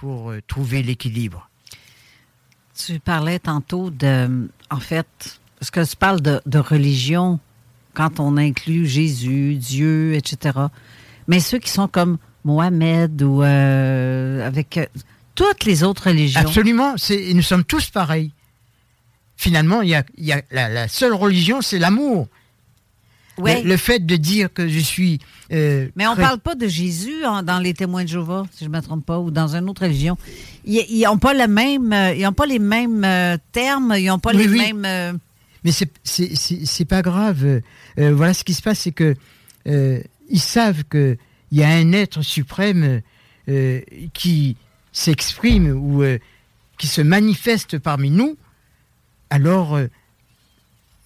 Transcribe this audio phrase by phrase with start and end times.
[0.00, 1.48] Pour euh, trouver l'équilibre.
[2.76, 4.48] Tu parlais tantôt de.
[4.70, 5.06] En fait,
[5.60, 7.40] est-ce que tu parles de, de religion
[7.94, 10.56] quand on inclut Jésus, Dieu, etc.
[11.26, 14.86] Mais ceux qui sont comme Mohamed ou euh, avec euh,
[15.34, 16.40] toutes les autres religions.
[16.40, 16.94] Absolument,
[17.34, 18.30] nous sommes tous pareils.
[19.36, 22.28] Finalement, il y a, il y a- la, la seule religion, c'est l'amour.
[23.38, 23.62] Ouais.
[23.62, 25.20] Le, le fait de dire que je suis.
[25.52, 28.64] euh, Mais on chré- parle pas de Jésus hein, dans les témoins de Jéhovah, si
[28.64, 30.16] je ne me trompe pas, ou dans une autre religion.
[30.64, 34.18] Ils n'ont pas le même, euh, ils ont pas les mêmes euh, termes, ils n'ont
[34.18, 34.72] pas Oui, les oui.
[34.72, 35.18] mêmes.
[35.64, 37.60] Mais c'est- pas grave.
[37.96, 39.14] Voilà ce qui se passe, c'est que
[39.66, 41.16] ils savent que
[41.50, 43.00] il y a un être suprême
[44.12, 44.56] qui
[44.92, 46.02] s'exprime ou
[46.78, 48.36] qui se manifeste parmi nous.
[49.30, 49.78] Alors,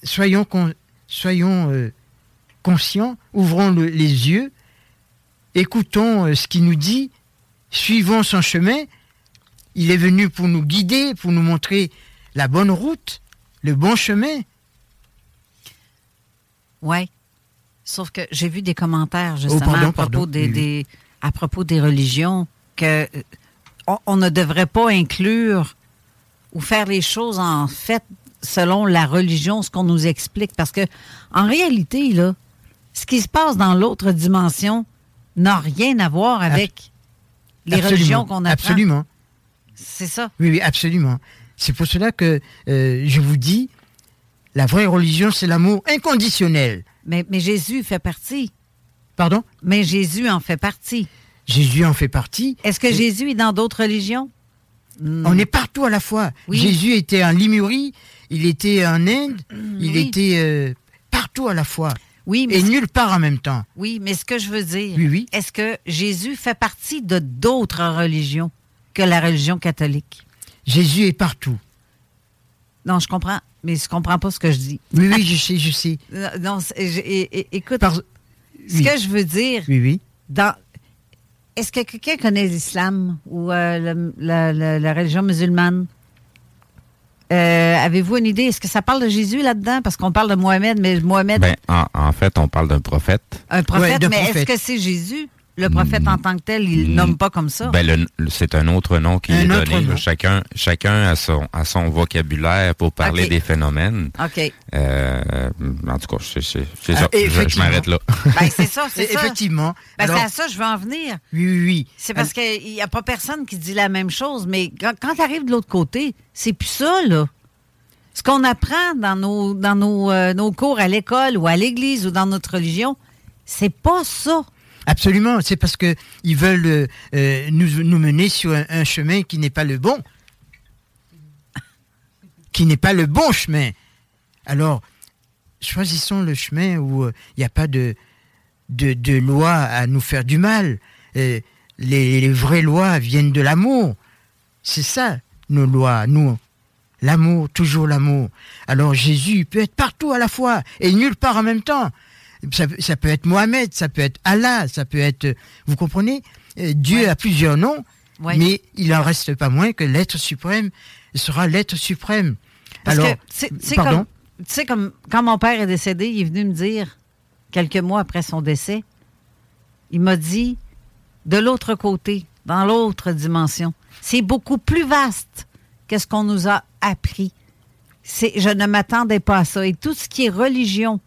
[0.03, 0.73] soyons con-
[1.07, 1.91] soyons
[2.63, 4.53] conscients, ouvrons le- les yeux,
[5.55, 7.11] écoutons euh, ce qu'il nous dit,
[7.71, 8.85] suivons son chemin.
[9.75, 11.91] Il est venu pour nous guider, pour nous montrer
[12.35, 13.21] la bonne route,
[13.63, 14.41] le bon chemin.
[16.83, 17.09] Ouais.
[17.85, 20.27] Sauf que j'ai vu des commentaires justement Oh, pardon, à propos pardon.
[20.27, 20.53] des, Oui, oui.
[20.53, 20.87] des-
[21.21, 23.23] à propos des religions que euh,
[23.87, 25.77] on, on ne devrait pas inclure
[26.53, 28.03] ou faire les choses en fait
[28.43, 30.81] selon la religion, ce qu'on nous explique, parce que
[31.33, 32.35] en réalité là,
[32.93, 34.85] ce qui se passe dans l'autre dimension
[35.37, 36.91] n'a rien à voir avec
[37.67, 38.51] les Absolument, religions qu'on apprend.
[38.71, 39.05] Absolument.
[39.75, 40.31] C'est ça.
[40.41, 41.19] Oui, oui, absolument.
[41.57, 43.71] C'est pour cela que euh, je vous dis,
[44.55, 46.85] la vraie religion, c'est l'amour inconditionnel.
[47.07, 48.53] Mais, mais Jésus fait partie.
[49.17, 49.45] Pardon?
[49.63, 51.09] Mais Jésus en fait partie.
[51.47, 52.57] Jésus en fait partie.
[52.65, 54.29] Est-ce que Et- Jésus est dans d'autres religions?
[55.03, 56.31] On est partout à la fois.
[56.49, 56.59] Oui.
[56.59, 57.95] Jésus était en Limurie,
[58.31, 59.41] il était en Inde,
[59.81, 60.07] il Oui.
[60.07, 60.75] était euh,
[61.11, 61.95] partout à la fois.
[62.27, 63.65] Oui, mais Et nulle part en même temps.
[63.77, 65.27] Oui, mais ce que je veux dire, Oui, oui.
[65.33, 68.51] est-ce que Jésus fait partie de d'autres religions
[68.95, 70.25] que la religion catholique?
[70.67, 71.59] Jésus est partout.
[72.87, 74.81] Non, je comprends, mais je comprends pas ce que je dis.
[74.95, 75.99] Oui, oui, je sais, je sais.
[76.41, 78.01] Non, je- écoute, Par-
[78.69, 80.01] ce que je veux dire, Oui, oui.
[80.29, 80.55] dans,
[81.57, 85.87] est-ce que quelqu'un connaît l'islam ou euh, le- la, la- la religion musulmane?
[87.83, 88.45] Euh, Avez-vous une idée?
[88.45, 89.81] Est-ce que ça parle de Jésus là-dedans?
[89.83, 93.23] Parce qu'on parle de Mohamed, mais Mohamed, Ben, en, en fait, on parle d'un prophète.
[93.51, 95.29] un prophète, Ouais, mais est-ce que c'est Jésus?
[95.59, 96.95] Le prophète en tant que tel, il ne Mm.
[96.95, 97.67] nomme pas comme ça.
[97.67, 99.81] Ben, le- le- c'est un autre nom qui Un est donné.
[99.83, 99.97] nom.
[99.99, 104.09] Chacun, chacun a son, a son vocabulaire pour parler des phénomènes.
[104.19, 104.51] OK.
[104.75, 105.51] Euh,
[105.87, 107.07] en tout cas, c'est, c'est- c'est ça.
[107.13, 107.65] Je- Je, effectivement.
[107.67, 107.99] m'arrête là.
[108.41, 109.21] Ben, c'est ça, c'est ça.
[109.21, 109.75] Effectivement.
[109.99, 111.17] Ben, Alors, c'est à ça que je veux en venir.
[111.35, 111.87] oui, oui, oui.
[111.99, 115.15] C'est parce qu'il n'y a pas personne qui dit la même chose, mais quand, quand
[115.15, 117.27] tu arrives de l'autre côté, c'est plus ça, là.
[118.15, 122.07] Ce qu'on apprend dans nos, dans nos, euh, nos cours à l'école ou à l'église
[122.07, 122.97] ou dans notre religion,
[123.47, 124.45] c'est pas ça.
[124.87, 129.51] Absolument, c'est parce que ils veulent euh, nous, nous mener sur un, chemin qui n'est
[129.51, 130.03] pas le bon.
[132.53, 133.71] Qui n'est pas le bon chemin.
[134.45, 134.83] Alors,
[135.61, 137.95] choisissons le chemin où euh, il n'y a pas de,
[138.69, 140.79] de, de loi à nous faire du mal.
[141.15, 141.43] Les,
[141.79, 143.95] les vraies lois viennent de l'amour.
[144.63, 145.19] C'est ça,
[145.49, 146.39] nos lois, nous.
[147.03, 148.29] L'amour, toujours l'amour.
[148.69, 151.91] Alors Jésus peut être partout à la fois et nulle part en même temps.
[152.53, 155.25] Ça, peut- ça peut être Mohamed, ça peut être Allah, ça peut être...
[155.27, 155.35] euh,
[155.67, 156.23] Vous comprenez?
[156.59, 157.09] Euh, Dieu Ouais.
[157.09, 157.85] a plusieurs noms,
[158.21, 158.37] Ouais.
[158.37, 160.71] mais il en reste pas moins que l'être suprême
[161.15, 162.37] sera l'être suprême.
[162.85, 163.15] Parce Alors,
[163.77, 163.97] pardon?
[163.99, 164.07] comme,
[164.47, 166.99] tu sais, comme quand mon père est décédé, il est venu me dire,
[167.53, 168.83] quelques mois après son décès,
[169.91, 170.57] il m'a dit,
[171.27, 175.47] de l'autre côté, dans l'autre dimension, c'est beaucoup plus vaste
[175.93, 177.35] que ce qu'on nous a appris?
[178.03, 179.67] C'est, je ne m'attendais pas à ça.
[179.67, 181.01] Et tout ce qui est religion,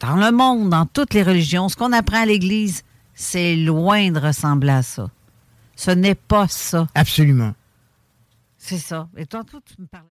[0.00, 2.82] dans le monde, dans toutes les religions, ce qu'on apprend à l'Église,
[3.14, 5.10] c'est loin de ressembler à ça.
[5.76, 6.88] Ce n'est pas ça.
[6.96, 7.54] Absolument.
[8.58, 9.08] C'est ça.
[9.16, 10.08] Et tantôt, tu me parlais.